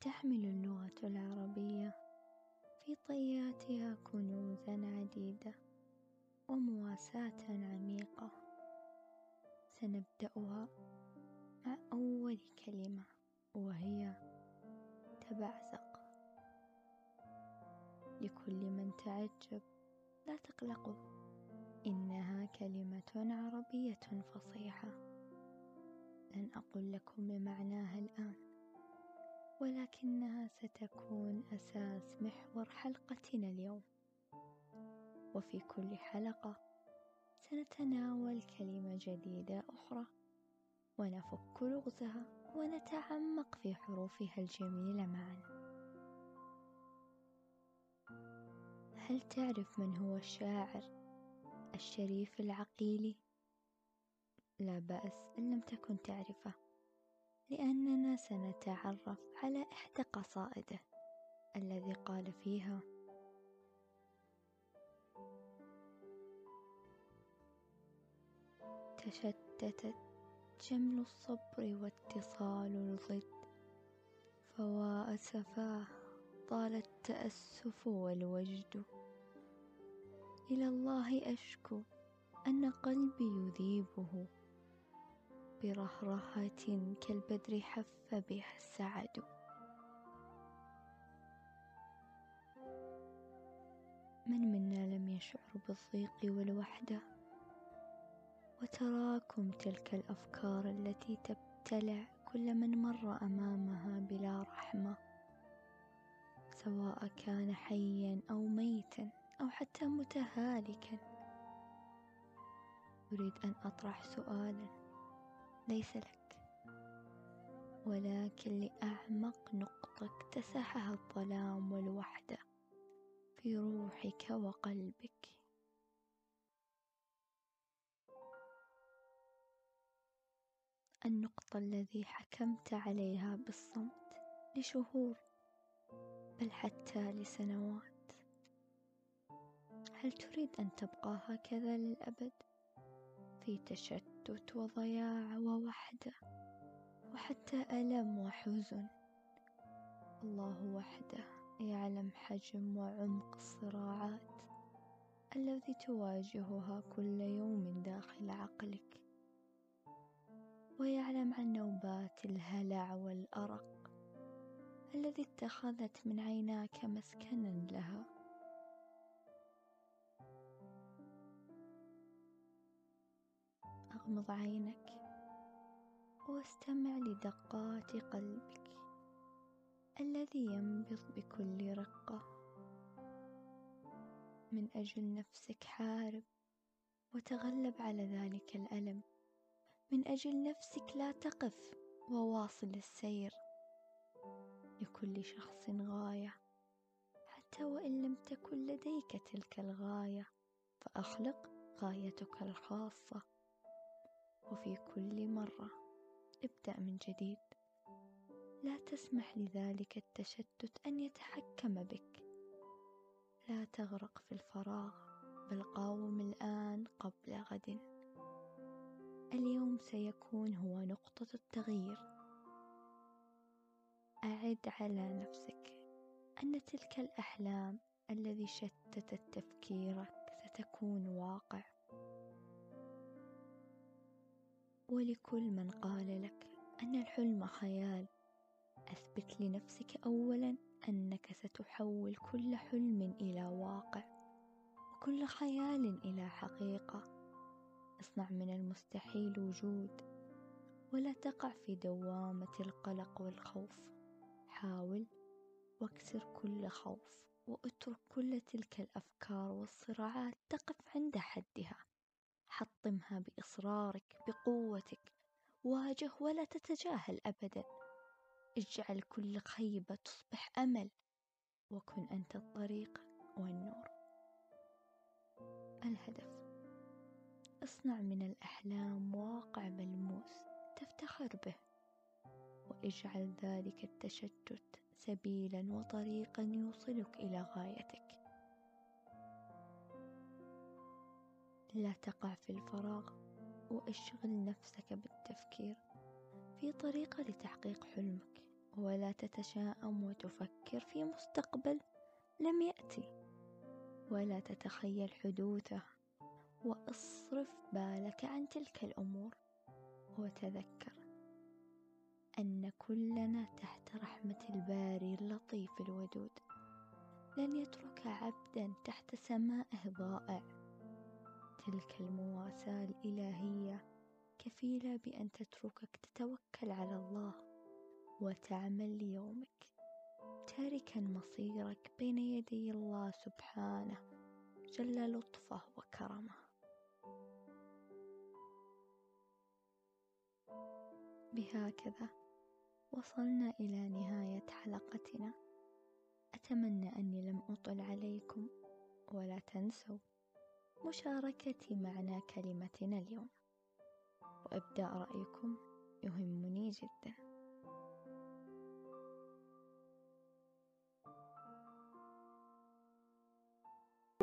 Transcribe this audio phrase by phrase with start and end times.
[0.00, 1.94] تحمل اللغة العربية.
[2.84, 5.54] في طياتها كنوزا عديدة
[6.48, 8.30] ومواساة عميقة.
[9.80, 10.68] سنبدأها
[11.66, 13.04] مع أول كلمة
[13.54, 14.14] وهي
[15.20, 16.00] تبعزق.
[18.20, 19.62] لكل من تعجب
[20.26, 20.96] لا تقلقوا
[21.86, 24.88] إنها كلمة عربية فصيحة.
[26.36, 28.49] لن أقول لكم بمعناها الآن.
[29.60, 33.82] ولكنها ستكون أساس محور حلقتنا اليوم.
[35.34, 36.56] وفي كل حلقة
[37.50, 40.06] سنتناول كلمة جديدة أخرى
[40.98, 45.40] ونفك لغزها ونتعمق في حروفها الجميلة معا
[48.96, 50.84] هل تعرف من هو الشاعر
[51.74, 53.16] الشريف العقيلي؟
[54.58, 56.52] لا بأس إن لم تكن تعرفه.
[57.50, 60.80] لأننا سنتعرف على إحدى قصائده
[61.56, 62.80] الذي قال فيها
[68.98, 69.94] تشتتت
[70.70, 73.22] جمل الصبر واتصال الضد
[74.56, 75.84] فوا أسفاه
[76.48, 78.84] طال التأسف والوجد.
[80.50, 81.82] إلى الله أشكو
[82.46, 84.26] أن قلبي يذيبه.
[85.62, 86.50] برهرهة
[87.00, 89.22] كالبدر حف بها السعد.
[94.26, 97.00] من منا لم يشعر بالضيق والوحدة؟
[98.62, 104.94] وتراكم تلك الأفكار التي تبتلع كل من مر أمامها بلا رحمة
[106.64, 109.08] سواء كان حيا أو ميتا
[109.40, 110.98] أو حتى متهالكا.
[113.12, 114.79] أريد أن أطرح سؤالا.
[115.70, 116.36] ليس لك.
[117.86, 122.38] ولكن لأعمق نقطة اكتسحها الظلام والوحدة
[123.36, 125.28] في روحك وقلبك.
[131.06, 134.14] النقطة الذي حكمت عليها بالصمت
[134.56, 135.16] لشهور
[136.40, 138.12] بل حتى لسنوات.
[139.94, 142.32] هل تريد أن تبقى هكذا للأبد؟
[143.40, 144.09] في تشتت
[144.54, 146.12] وضياع ووحدة
[147.14, 148.86] وحتى ألم وحزن.
[150.22, 151.24] الله وحده
[151.60, 154.20] يعلم حجم وعمق الصراعات
[155.36, 159.00] الذي تواجهها كل يوم داخل عقلك
[160.80, 163.90] ويعلم عن نوبات الهلع والأرق
[164.94, 168.19] الذي اتخذت من عيناك مسكنا لها.
[174.10, 174.92] أغمض عينك
[176.28, 178.60] واستمع لدقات قلبك
[180.00, 182.22] الذي ينبض بكل رقة.
[184.52, 186.22] من أجل نفسك حارب
[187.14, 189.02] وتغلب على ذلك الألم.
[189.92, 191.70] من أجل نفسك لا تقف
[192.10, 193.30] وواصل السير.
[194.80, 196.34] لكل شخص غاية
[197.28, 200.26] حتى وإن لم تكن لديك تلك الغاية
[200.80, 201.50] فأخلق
[201.82, 203.22] غايتك الخاصة.
[204.52, 205.70] وفي كل مرة.
[206.44, 207.38] ابدأ من جديد.
[208.62, 212.22] لا تسمح لذلك التشتت أن يتحكم بك.
[213.48, 214.94] لا تغرق في الفراغ
[215.50, 217.80] بل قاوم الآن قبل غد.
[219.32, 221.98] اليوم سيكون هو نقطة التغيير.
[224.24, 225.76] أعد على نفسك
[226.42, 227.78] أن تلك الأحلام
[228.10, 231.62] الذي شتتت تفكيرك ستكون واقع.
[234.90, 236.48] ولكل من قال لك
[236.82, 238.06] أن الحلم خيال.
[238.88, 240.56] أثبت لنفسك أولا
[240.88, 244.04] أنك ستحول كل حلم إلى واقع
[244.94, 247.02] وكل خيال إلى حقيقة.
[248.00, 250.02] اصنع من المستحيل وجود
[250.92, 253.80] ولا تقع في دوامة القلق والخوف.
[254.48, 255.06] حاول
[255.80, 261.89] واكسر كل خوف واترك كل تلك الأفكار والصراعات تقف عند حدها.
[262.60, 265.12] حطمها بإصرارك بقوتك
[265.64, 267.64] واجه ولا تتجاهل أبدا.
[268.58, 270.90] اجعل كل خيبة تصبح أمل
[271.70, 273.00] وكن أنت الطريق
[273.36, 273.88] والنور.
[275.84, 276.26] الهدف
[277.64, 280.40] اصنع من الأحلام واقع ملموس
[280.76, 281.54] تفتخر به
[282.70, 288.19] واجعل ذلك التشتت سبيلا وطريقا يوصلك إلى غايتك.
[291.74, 293.10] لا تقع في الفراغ
[293.70, 295.76] وأشغل نفسك بالتفكير.
[296.60, 298.42] في طريقة لتحقيق حلمك
[298.76, 301.80] ولا تتشاءم وتفكر في مستقبل
[302.40, 303.08] لم يأتي.
[304.10, 305.82] ولا تتخيل حدوثه
[306.64, 309.34] وأصرف بالك عن تلك الأمور.
[310.18, 310.92] وتذكر
[312.38, 316.30] أن كلنا تحت رحمة الباري اللطيف الودود.
[317.36, 320.59] لن يترك عبدا تحت سمائه ضائع.
[321.70, 323.84] تلك المواساة الإلهية
[324.38, 327.34] كفيلة بأن تتركك تتوكل على الله
[328.20, 329.66] وتعمل ليومك.
[330.46, 333.98] تاركا مصيرك بين يدي الله سبحانه
[334.78, 336.34] جل لطفه وكرمه.
[341.32, 342.08] بهكذا
[342.92, 345.32] وصلنا إلى نهاية حلقتنا.
[346.34, 348.48] أتمنى أني لم أطل عليكم
[349.12, 349.98] ولا تنسوا
[350.86, 353.28] مشاركتي معنى كلمتنا اليوم.
[354.44, 355.56] وإبداء رأيكم
[356.02, 357.14] يهمني جدا.